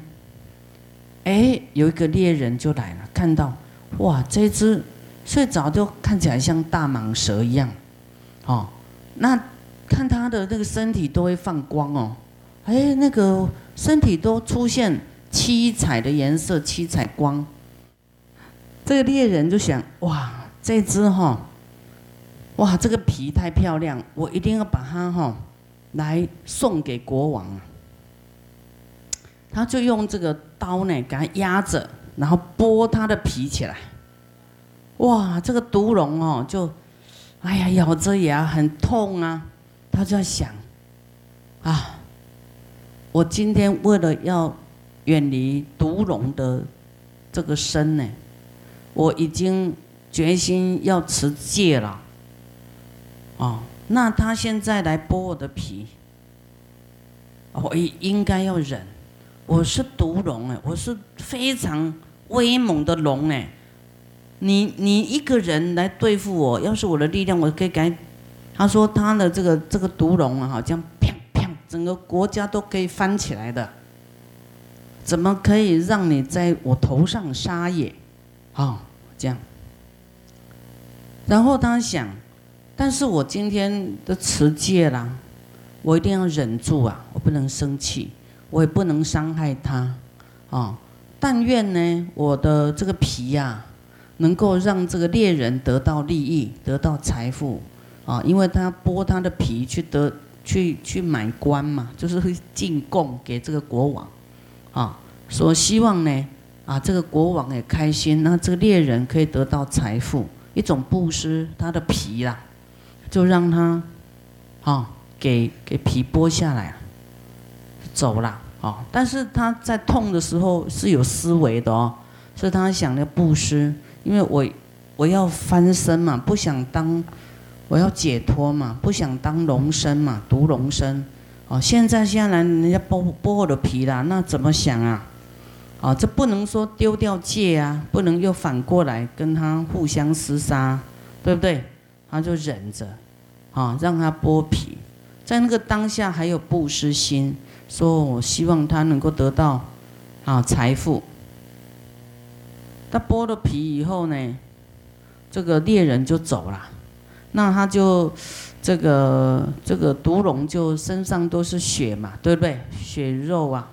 [1.25, 3.53] 哎，有一个猎人就来了，看到，
[3.99, 4.81] 哇，这只
[5.27, 7.69] 睡着就看起来像大蟒蛇一样，
[8.47, 8.69] 哦，
[9.17, 9.37] 那
[9.89, 12.15] 看它的那个身体都会放光哦，
[12.65, 15.01] 哎，那个身体都出现
[15.31, 17.45] 七彩的颜色，七彩光。
[18.85, 20.31] 这个猎人就想，哇，
[20.63, 21.41] 这只哈，
[22.57, 25.37] 哇，这个皮太漂亮，我一定要把它哈。
[25.93, 27.47] 来送给国王，
[29.53, 33.77] 他就用这个刀呢，给他压着，然后剥他的皮起来。
[34.97, 36.69] 哇，这个毒龙哦，就，
[37.43, 39.47] 哎呀，咬着牙很痛啊。
[39.93, 40.49] 他就在想，
[41.63, 41.94] 啊，
[43.15, 44.53] 我今天为了要
[45.05, 46.65] 远离毒龙的
[47.31, 48.05] 这个身呢，
[48.93, 49.73] 我已经
[50.11, 52.01] 决心要持戒了，
[53.37, 53.61] 哦。
[53.87, 55.87] 那他现在来剥我的皮，
[57.53, 58.85] 我应应该要忍。
[59.47, 61.95] 我是毒龙哎，我是非常
[62.31, 63.49] 威猛的龙哎。
[64.41, 67.97] 你你一个人来对付我，要是我的力量，我可以改。
[68.57, 70.83] 他说他的这个这个毒龙啊，好像，
[71.75, 73.69] 整个国家都可以翻起来的。
[75.03, 77.93] 怎么可以让你在我头上撒野？
[78.53, 78.81] 啊，
[79.19, 79.37] 这样。
[81.27, 82.07] 然后他想。
[82.77, 85.09] 但是我今天的持戒啦，
[85.83, 87.05] 我一定要忍住啊！
[87.13, 88.11] 我不能生气，
[88.51, 89.95] 我也不能伤害他，
[90.51, 90.79] 啊！
[91.19, 93.65] 但愿呢，我的这个皮呀，
[94.19, 97.61] 能够让这个猎人得到利益，得到财富，
[98.07, 98.21] 啊！
[98.25, 100.13] 因为他剥他的皮去得
[100.45, 104.07] 去去买官嘛，就是会进贡给这个国王，
[104.73, 104.99] 啊！
[105.29, 106.27] 所希望呢，
[106.67, 112.39] 啊，这个国王也开心，那这个猎人可以得到财富，一种布施他的皮啦。
[113.11, 113.81] 就让他，
[114.63, 116.75] 啊，给给皮剥下来，
[117.93, 121.95] 走了，啊，但是他在痛的时候是有思维的哦，
[122.35, 124.45] 所以他想要布施，因为我
[124.97, 127.03] 我要翻身嘛，不想当，
[127.69, 131.05] 我要解脱嘛，不想当龙身嘛，毒龙身，
[131.49, 135.05] 哦，现在下来人家剥剥我的皮了，那怎么想啊？
[135.81, 140.79] 哦，这不能说丢掉戒啊，不能又反过来跟他互相厮杀，
[141.23, 141.65] 对不对？
[142.11, 142.87] 他就忍着。
[143.53, 144.77] 啊，让他剥皮，
[145.25, 147.37] 在那个当下还有布施心，
[147.69, 149.65] 说我希望他能够得到
[150.25, 151.01] 啊财富。
[152.91, 154.37] 他剥了皮以后呢，
[155.31, 156.69] 这个猎人就走了，
[157.37, 158.11] 那他就
[158.63, 162.61] 这个这个毒龙就身上都是血嘛，对不对？
[162.81, 163.69] 血肉啊，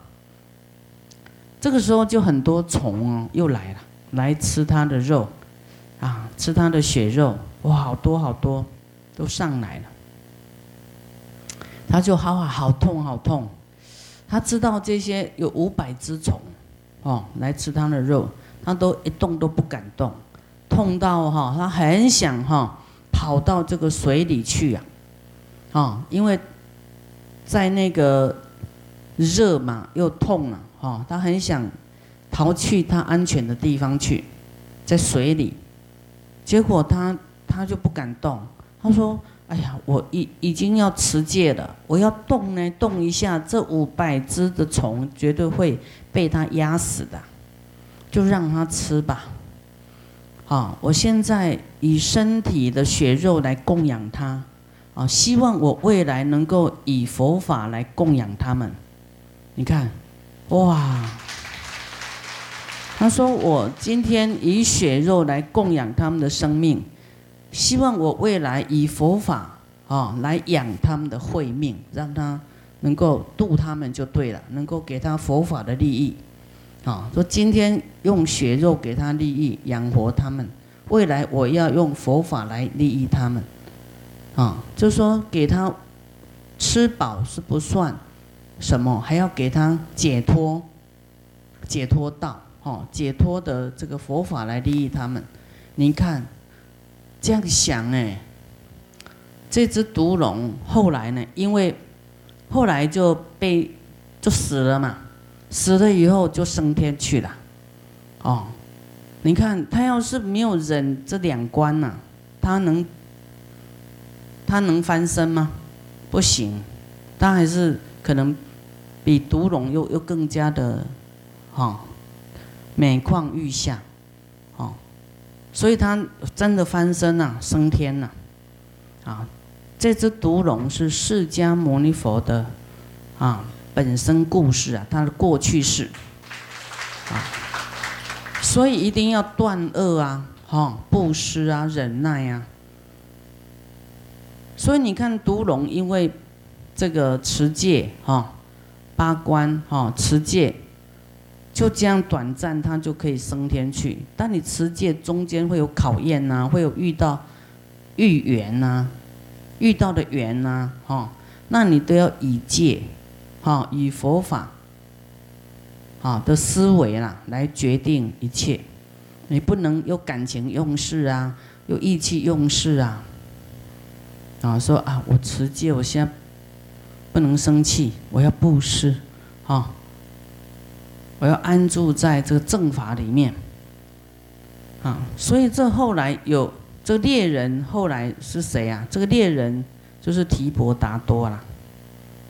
[1.60, 3.80] 这个时候就很多虫啊又来了，
[4.12, 5.28] 来吃他的肉，
[6.00, 8.66] 啊，吃他的血肉，哇，好多好多。
[9.14, 9.84] 都上来了，
[11.88, 13.48] 他就好，好痛好痛。
[14.28, 16.40] 他知道这些有五百只虫，
[17.04, 18.28] 哦，来吃他的肉，
[18.64, 20.12] 他都一动都不敢动，
[20.70, 22.80] 痛到哈，他很想哈
[23.22, 24.84] 跑到这个水里去啊，
[25.74, 26.40] 啊，因为
[27.46, 28.36] 在那个
[29.16, 31.64] 热嘛又痛了，哈，他很想
[32.32, 34.24] 逃去他安全的地方去，
[34.88, 35.54] 在水里，
[36.44, 37.16] 结果他
[37.48, 38.42] 他就不敢动，
[38.82, 39.20] 他说。
[39.48, 45.78] 哎呀，我已已经要持戒了，我要动呢，动一下，这五百只的虫绝对会
[46.10, 47.20] 被他压死的，
[48.10, 49.26] 就让他吃吧。
[50.52, 54.44] 啊，我现在以身体的血肉来供养他，
[54.94, 58.70] 啊，希望我未来能够以佛法来供养他们。
[59.56, 59.90] 你看，
[60.50, 61.10] 哇，
[62.98, 66.84] 他说我今天以血肉来供养他们的生命。
[67.54, 72.38] 希望我未来以佛法啊来养他们的慧命，让他
[72.82, 76.14] 能够度他们就对了，能够给他佛法的利益，
[76.84, 80.48] 啊，说今天用血肉给他利益养活他们，
[80.90, 83.44] 未来我要用佛法来利益他们，
[84.36, 85.74] 啊，就说给他
[86.58, 87.96] 吃饱是不算
[88.60, 90.62] 什么，还要给他解脱，
[91.68, 95.24] 解脱道，哦，解脱的这个佛法来利益他们，
[95.76, 96.26] 您看。
[97.24, 98.20] 这样想哎，
[99.48, 101.24] 这只毒龙后来呢？
[101.36, 101.76] 因为
[102.50, 103.70] 后来就被
[104.20, 104.98] 就死了嘛，
[105.52, 107.32] 死了以后就升天去了。
[108.24, 108.48] 哦，
[109.22, 111.94] 你看他要是没有忍这两关呐，
[112.42, 112.84] 他能
[114.48, 115.52] 他能翻身吗？
[116.10, 116.60] 不行，
[117.20, 118.36] 他还是可能
[119.04, 120.86] 比毒龙又又更加的
[121.54, 121.80] 哈
[122.76, 123.80] 每况愈下。
[124.58, 124.74] 哦
[125.54, 126.02] 所以他
[126.34, 128.10] 真的翻身了，升天了，
[129.04, 129.28] 啊！
[129.78, 132.46] 这只毒龙是释迦牟尼佛的
[133.20, 135.90] 啊本身故事啊，他的过去式
[137.10, 137.22] 啊。
[138.42, 142.44] 所以一定要断恶啊，哈，布施啊，忍耐啊。
[144.58, 146.12] 所以你看毒龙，因为
[146.76, 148.34] 这个持戒哈，
[148.96, 150.56] 八关哈，持戒。
[151.54, 154.00] 就这样短暂，他就可以升天去。
[154.16, 157.22] 但你持戒中间会有考验呐，会有遇到
[157.98, 158.88] 遇缘呐，
[159.60, 161.12] 遇到的缘呐，哈，
[161.50, 162.82] 那你都要以戒，
[163.42, 164.50] 哈，以佛法，
[166.02, 168.60] 啊的思维啦来决定一切。
[169.28, 171.36] 你不能有感情用事啊，
[171.68, 173.04] 有意气用事啊，
[174.42, 176.12] 啊，说啊，我持戒，我现在
[177.14, 178.96] 不能生气，我要布施，
[179.46, 179.72] 哈。
[181.20, 183.32] 我要安住在这个正法里面，
[184.82, 186.52] 啊，所以这后来有
[186.84, 188.88] 这个猎人，后来是谁啊？
[188.90, 189.64] 这个猎人
[190.02, 191.44] 就是提婆达多啦，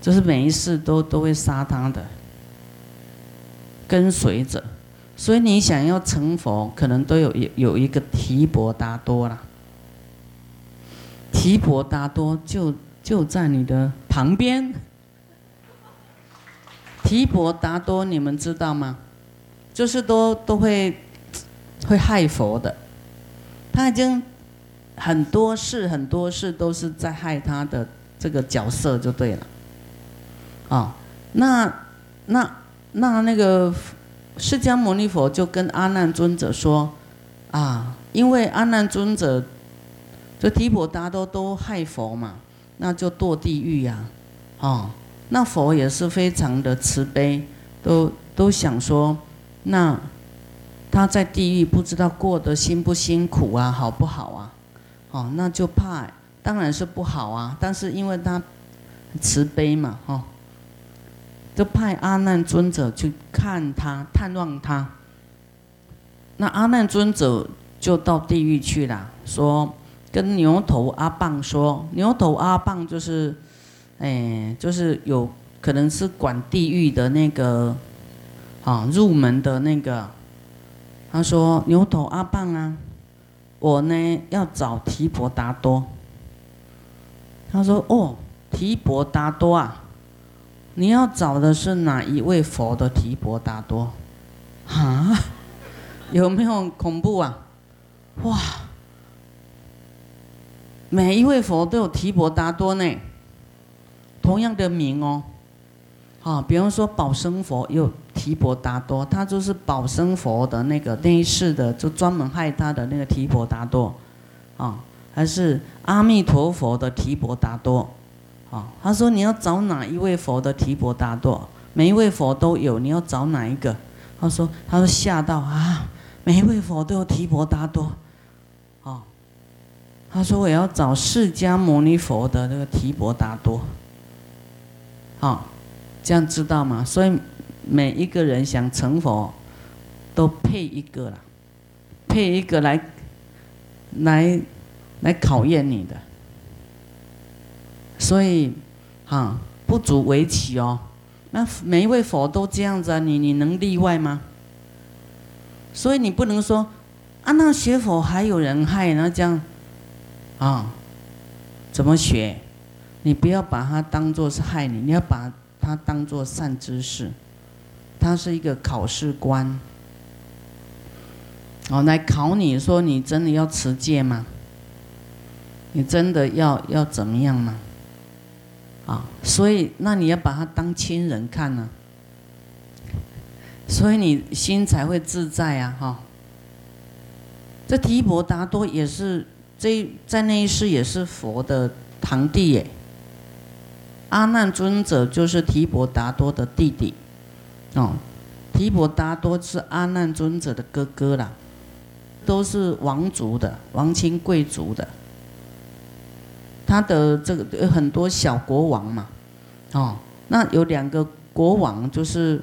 [0.02, 2.04] 就是每一世都都会杀他的
[3.88, 4.62] 跟随者，
[5.16, 9.38] 所以你想要成佛，可能都有有有一个提婆达多啦。
[11.32, 14.74] 提婆达多就就在你的旁边。
[17.04, 18.98] 提婆达多，你们知道吗？
[19.74, 20.98] 就是都都会
[21.88, 22.76] 会害佛的，
[23.72, 24.22] 他已经
[24.96, 27.88] 很多事很多事都是在害他的
[28.20, 29.48] 这个角色就对了。
[30.72, 30.96] 啊，
[31.34, 31.72] 那
[32.28, 32.50] 那
[32.94, 33.74] 那那个
[34.38, 36.90] 释迦牟尼佛就跟阿难尊者说
[37.52, 39.44] 啊，因为阿难尊者
[40.40, 42.36] 这提婆达多都害佛嘛，
[42.78, 43.98] 那就堕地狱呀，
[44.62, 44.90] 啊。
[45.34, 47.46] 那佛也是非常的慈悲，
[47.84, 49.18] 都都想说，
[49.64, 49.98] 那
[50.90, 54.52] 他在地狱不知道过得辛不辛苦啊，好不好啊？
[55.12, 56.08] 哦，那就怕，
[56.42, 57.58] 当然是不好啊。
[57.60, 58.42] 但是因为他
[59.22, 60.22] 慈悲嘛，哈，
[61.56, 64.90] 就派阿难尊者去看他，探望他。
[66.38, 67.48] 那阿难尊者
[67.80, 69.74] 就到地狱去了，说
[70.12, 73.36] 跟牛头阿棒说，牛头阿棒就是。
[74.04, 75.30] 哎，就是有
[75.62, 77.76] 可能是管地狱的那个，
[78.64, 80.10] 啊，入门的那个。
[81.12, 82.76] 他说：“牛头阿棒啊，
[83.60, 85.86] 我呢要找提婆达多。”
[87.54, 88.16] 他说：“哦，
[88.50, 89.81] 提婆达多啊，
[90.76, 93.92] 你要找的是哪一位佛的提婆达多？
[94.68, 95.18] 啊，
[96.12, 97.38] 有没有恐怖啊？
[98.24, 98.38] 哇，
[100.90, 102.96] 每一位佛都有提婆达多呢。”
[104.22, 105.24] 同样的名哦，
[106.22, 113.94] 啊，比方说宝生佛有提婆达多，他就是宝生佛的那个那一世的，就专门害他的那个提婆达多，
[114.58, 114.78] 啊，
[115.16, 117.90] 还是阿弥陀佛的提婆达多，
[118.52, 121.48] 啊，他说你要找哪一位佛的提婆达多？
[121.74, 123.74] 每一位佛都有，你要找哪一个？
[124.20, 125.88] 他说，他说吓到啊，
[126.26, 127.94] 每一位佛都有提婆达多，
[128.84, 129.02] 哦，
[130.12, 133.62] 他说我要找释迦牟尼佛的那个提婆达多，
[135.22, 135.46] 好，
[136.04, 136.84] 这样知道吗？
[136.84, 137.18] 所以
[137.64, 139.34] 每一个人想成佛，
[140.14, 141.18] 都配一个了，
[142.10, 142.80] 配一个来，
[144.00, 144.40] 来，
[145.00, 145.96] 来考验你的。
[148.02, 148.52] 所以，
[149.06, 149.38] 哈，
[149.68, 150.80] 不足为奇哦。
[151.30, 154.20] 那每一位佛都这样子啊，你你能例外吗？
[155.72, 156.66] 所以你不能说，
[157.24, 159.40] 啊，那学佛还有人害，那这样，
[160.40, 160.66] 啊，
[161.72, 162.38] 怎么学？
[163.04, 165.32] 你不要把它当做是害你，你要把
[165.62, 167.12] 它当做善知识。
[168.00, 169.60] 它是一个考试官，
[171.70, 174.26] 哦，来考你说你真的要持戒吗？
[175.74, 177.54] 你真的要要怎么样吗？
[179.22, 181.70] 所以那你要把他当亲人看呢，
[183.68, 185.76] 所以你心才会自在啊！
[185.80, 186.00] 哈，
[187.68, 189.26] 这提婆达多也是
[189.58, 191.72] 这在那一世也是佛的
[192.02, 192.66] 堂弟耶。
[194.10, 196.94] 阿难尊者就是提婆达多的弟弟，
[197.76, 197.94] 哦，
[198.52, 201.32] 提婆达多是阿难尊者的哥哥啦，
[202.26, 204.88] 都是王族的，王亲贵族的。
[206.72, 209.06] 他的这个有很多小国王嘛，
[209.74, 209.98] 哦，
[210.30, 212.42] 那有两个国王，就是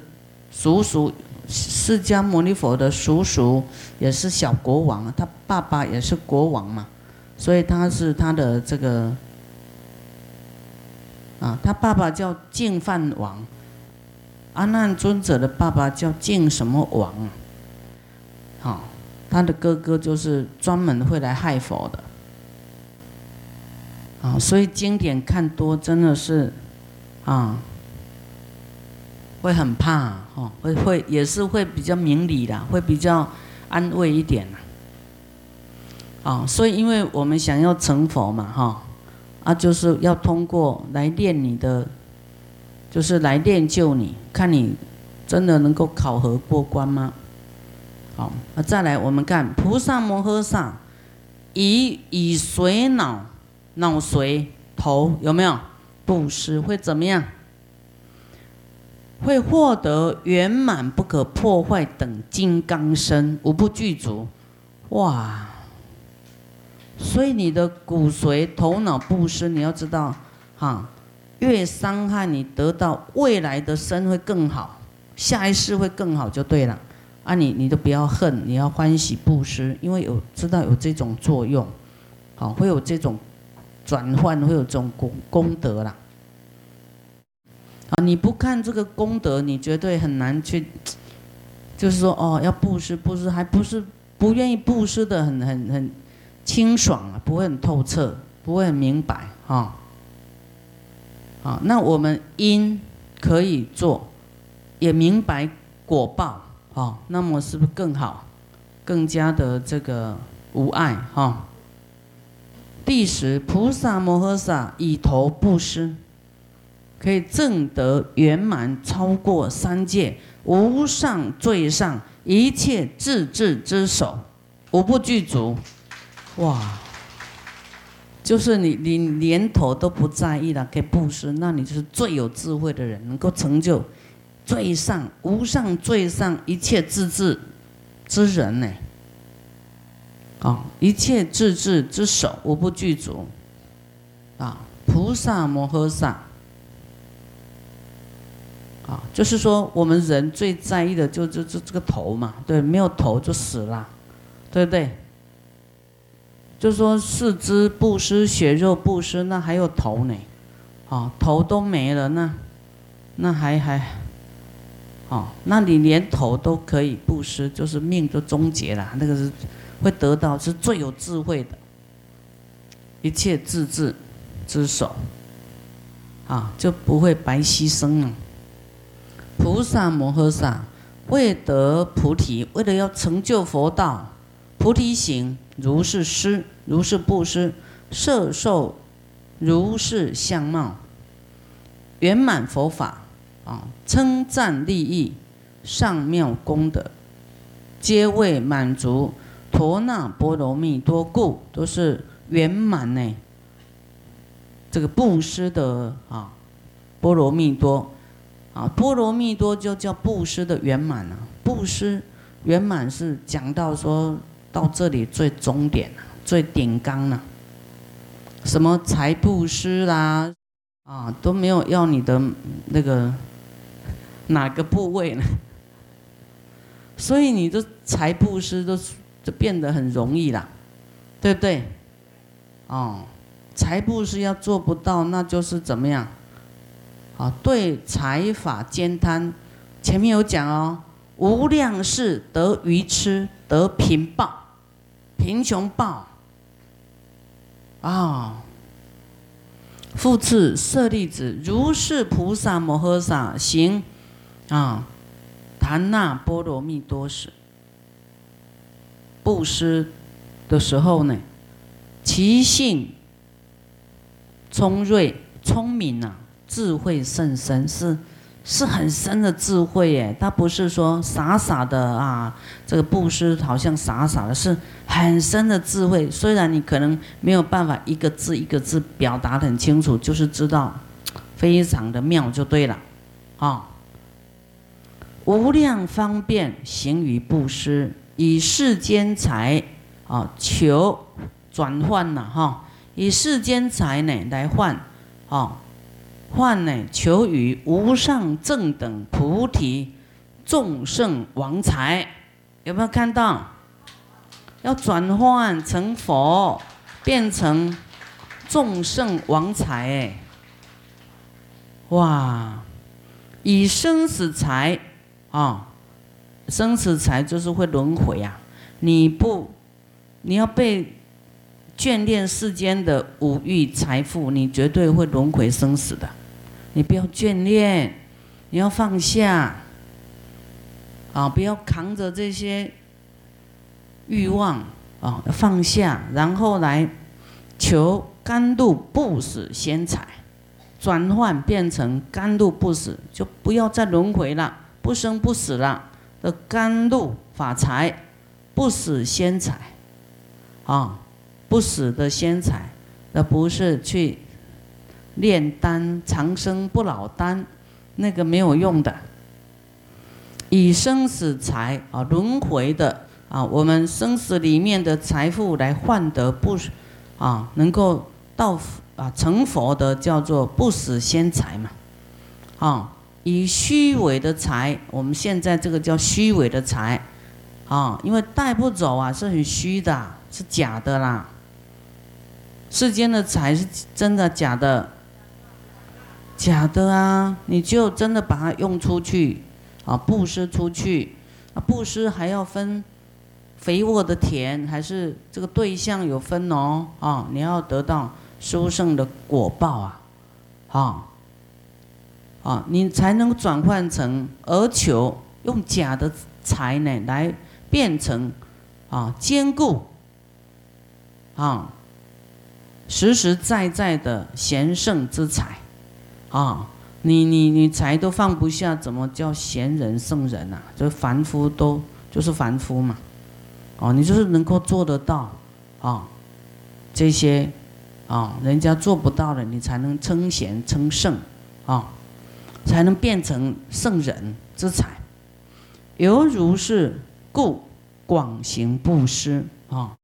[0.52, 1.10] 叔叔
[1.48, 3.64] 释迦牟尼佛的叔叔
[3.98, 6.86] 也是小国王，他爸爸也是国王嘛，
[7.38, 9.10] 所以他是他的这个
[11.40, 13.42] 啊，他爸爸叫净饭王，
[14.52, 17.14] 阿难尊者的爸爸叫净什么王，
[18.60, 18.82] 好，
[19.30, 22.04] 他的哥哥就是专门会来害佛的。
[24.28, 26.52] 啊，所以经典看多真的是，
[27.24, 27.56] 啊，
[29.40, 33.26] 会很怕哦，会会也是会比较明理的，会比较
[33.70, 34.46] 安慰一点
[36.22, 38.82] 啊，所以因为我们想要成佛嘛，哈，
[39.44, 41.86] 啊，就是要通过来练你的，
[42.90, 44.74] 就是来练就你，看你
[45.26, 47.14] 真的能够考核过关吗？
[48.16, 50.76] 好，那再来我们看菩萨摩诃萨，
[51.54, 53.24] 以以随脑。
[53.78, 55.56] 脑髓头有没有
[56.04, 57.22] 布施会怎么样？
[59.24, 64.26] 会获得圆满不可破坏等金刚身，无不具足。
[64.90, 65.46] 哇！
[66.98, 70.12] 所以你的骨髓、头脑布施，你要知道，
[70.56, 70.88] 哈，
[71.38, 74.80] 越伤害你，得到未来的身会更好，
[75.14, 76.76] 下一世会更好就对了。
[77.22, 81.64] 啊，你你都不要恨，你要欢喜布施，因为有知道有这种作用，
[82.34, 83.16] 好，会有这种。
[83.88, 85.94] 转换会有种功功德啦，
[87.88, 88.04] 啊！
[88.04, 90.66] 你不看这个功德，你绝对很难去，
[91.78, 93.82] 就是说哦，要布施布施，还不是
[94.18, 95.90] 不愿意布施的很很很
[96.44, 98.14] 清爽啊，不会很透彻，
[98.44, 99.74] 不会很明白哈。
[101.42, 102.78] 啊，那我们因
[103.22, 104.06] 可以做，
[104.80, 105.48] 也明白
[105.86, 106.42] 果报
[106.74, 108.26] 啊，那么是不是更好，
[108.84, 110.14] 更加的这个
[110.52, 111.46] 无碍哈？
[112.88, 115.94] 第十，菩萨摩诃萨以头布施，
[116.98, 124.18] 可以证得圆满，超过三界无上最上一切自治之手，
[124.70, 125.54] 无不具足。
[126.36, 126.78] 哇！
[128.24, 133.84] 就是你，你连头都不在意了，可以布施，那你就是最有智慧的人，能够成就
[134.46, 137.38] 最上无上最上一切自治
[138.06, 138.72] 之人呢。
[140.40, 143.26] 啊，一切自治之手无不具足。
[144.38, 146.16] 啊，菩萨摩诃萨。
[148.86, 153.86] 啊，就是说我们人最在意的就就就这个头嘛，对，没有头就死了，
[154.50, 154.96] 对不对？
[156.58, 160.14] 就说四肢不施、血肉不施，那还有头呢？
[160.88, 162.32] 啊，头都没了，那
[163.16, 163.98] 那还还，
[165.10, 169.30] 啊，那你连头都可以不施，就是命就终结了，那个是。
[169.82, 171.56] 会得到是最有智慧的，
[173.02, 173.94] 一切自治
[174.46, 174.96] 之手，
[176.26, 178.10] 啊，就不会白牺牲了。
[179.38, 180.64] 菩萨摩诃萨
[181.08, 184.12] 为得菩提，为了要成就佛道，
[184.58, 187.52] 菩提行如是施，如是布施，
[187.90, 188.76] 摄受
[189.38, 190.76] 如是相貌，
[192.00, 193.02] 圆满佛法
[193.44, 195.12] 啊，称赞利益，
[195.62, 196.90] 上妙功德，
[197.80, 199.14] 皆为满足。
[199.50, 203.14] 陀那波罗蜜多故都是圆满呢，
[204.70, 206.32] 这个布施的啊，
[207.00, 207.90] 波罗蜜多
[208.54, 211.18] 啊，波罗蜜多就叫布施的圆满啊。
[211.42, 212.02] 布施
[212.44, 214.16] 圆满是讲到说
[214.52, 217.20] 到这里最终点了，最顶纲了。
[218.44, 220.32] 什么财布施啦，
[220.84, 222.20] 啊都没有要你的
[222.66, 223.12] 那个
[224.28, 225.22] 哪个部位呢？
[226.96, 228.76] 所以你的财布施都
[229.28, 230.48] 就变得很容易啦，
[231.20, 231.62] 对不对？
[232.66, 233.00] 哦，
[233.54, 236.08] 财布施要做不到，那就是怎么样？
[237.18, 239.34] 啊，对财法兼贪，
[239.82, 240.78] 前面有讲哦，
[241.18, 244.44] 无量世得愚痴，得贫报，
[245.18, 246.08] 贫穷报。
[247.82, 248.42] 啊，
[249.94, 253.82] 复次舍利子，如是菩萨摩诃萨行
[254.48, 254.86] 啊，
[255.60, 257.30] 檀那波罗蜜多时，
[259.28, 259.86] 布施
[260.48, 261.14] 的时候呢，
[262.02, 262.88] 其性
[264.50, 266.16] 聪锐聪明啊，
[266.46, 267.98] 智慧甚深是。
[268.50, 272.34] 是很深的智慧耶，他不是说傻傻的啊，
[272.66, 274.56] 这个布施好像傻傻的，是
[274.86, 276.10] 很深的智慧。
[276.10, 280.74] 虽然你可能没有办法一个字一个字表达的很清楚，就是知道
[281.36, 282.78] 非常的妙就对了，
[283.36, 283.68] 啊，
[285.26, 289.62] 无量方便行于布施，以世间财
[290.08, 291.06] 啊求
[291.52, 292.64] 转换呐哈，
[292.96, 294.78] 以世间财呢来换
[295.28, 295.56] 啊。
[296.30, 296.84] 换呢？
[296.92, 299.94] 求与无上正等菩提
[300.44, 302.06] 众圣王财，
[302.64, 303.46] 有没有看到？
[304.62, 306.60] 要转换成佛，
[307.02, 307.74] 变成
[308.48, 310.18] 众圣王财哎！
[311.90, 312.58] 哇！
[313.42, 314.78] 以生死财
[315.30, 315.67] 啊，
[316.48, 318.40] 生死财就是会轮回啊！
[318.80, 319.50] 你不，
[320.22, 320.94] 你要被
[321.76, 326.08] 眷恋世间的五欲财富，你绝对会轮回生死的。
[326.72, 327.94] 你不要眷恋，
[328.50, 329.56] 你要放下，
[331.12, 332.70] 啊，不要扛着这些
[334.06, 334.64] 欲望
[335.00, 336.88] 啊，放下，然后来
[337.58, 340.06] 求甘露不死仙财，
[340.80, 345.87] 转换变成甘露不死，就不要再轮回了，不生不死了
[346.22, 348.04] 的甘露法财，
[348.54, 349.58] 不死仙财，
[350.64, 350.98] 啊，
[351.48, 352.70] 不死的仙财，
[353.12, 354.18] 而不是去。
[355.16, 357.44] 炼丹长生不老丹，
[357.96, 358.94] 那个没有用的。
[360.48, 366.56] 以生死财啊，轮回的啊，我们生死里面的财富来换得不
[367.18, 368.60] 啊，能够到
[368.94, 371.68] 啊成佛的叫做不死仙财嘛。
[372.60, 372.92] 啊，
[373.24, 377.02] 以虚伪的财，我们现在这个叫虚伪的财
[377.68, 381.28] 啊，因为带不走啊，是很虚的，是假的啦。
[382.70, 384.90] 世间的财是真的假的？
[386.36, 387.36] 假的啊！
[387.46, 389.42] 你就真的把它用出去，
[389.84, 391.16] 啊，布施出去，
[391.52, 392.84] 啊，布施还要分
[393.56, 400.00] 肥沃的田，还是这个对象有分哦，啊，你要得到殊胜的果报啊，
[400.70, 401.06] 啊，
[402.48, 406.10] 啊，你才能转换成而求用假的
[406.42, 407.30] 财呢来
[407.68, 408.32] 变成
[408.88, 409.82] 啊坚固
[411.36, 411.70] 啊
[412.88, 415.58] 实实在在的贤圣之财。
[416.30, 416.66] 啊，
[417.02, 420.56] 你你你财都放不下，怎么叫贤人圣人呐？
[420.74, 422.96] 就是凡夫都就是凡夫嘛。
[423.78, 425.30] 哦，你就是能够做得到
[425.82, 426.08] 啊，
[426.94, 427.50] 这些
[428.06, 431.14] 啊，人家做不到的，你才能称贤称圣
[431.66, 431.86] 啊，
[432.68, 434.86] 才能变成圣人之才。
[435.96, 437.00] 犹如是
[437.32, 437.62] 故
[438.06, 439.96] 广行布施啊，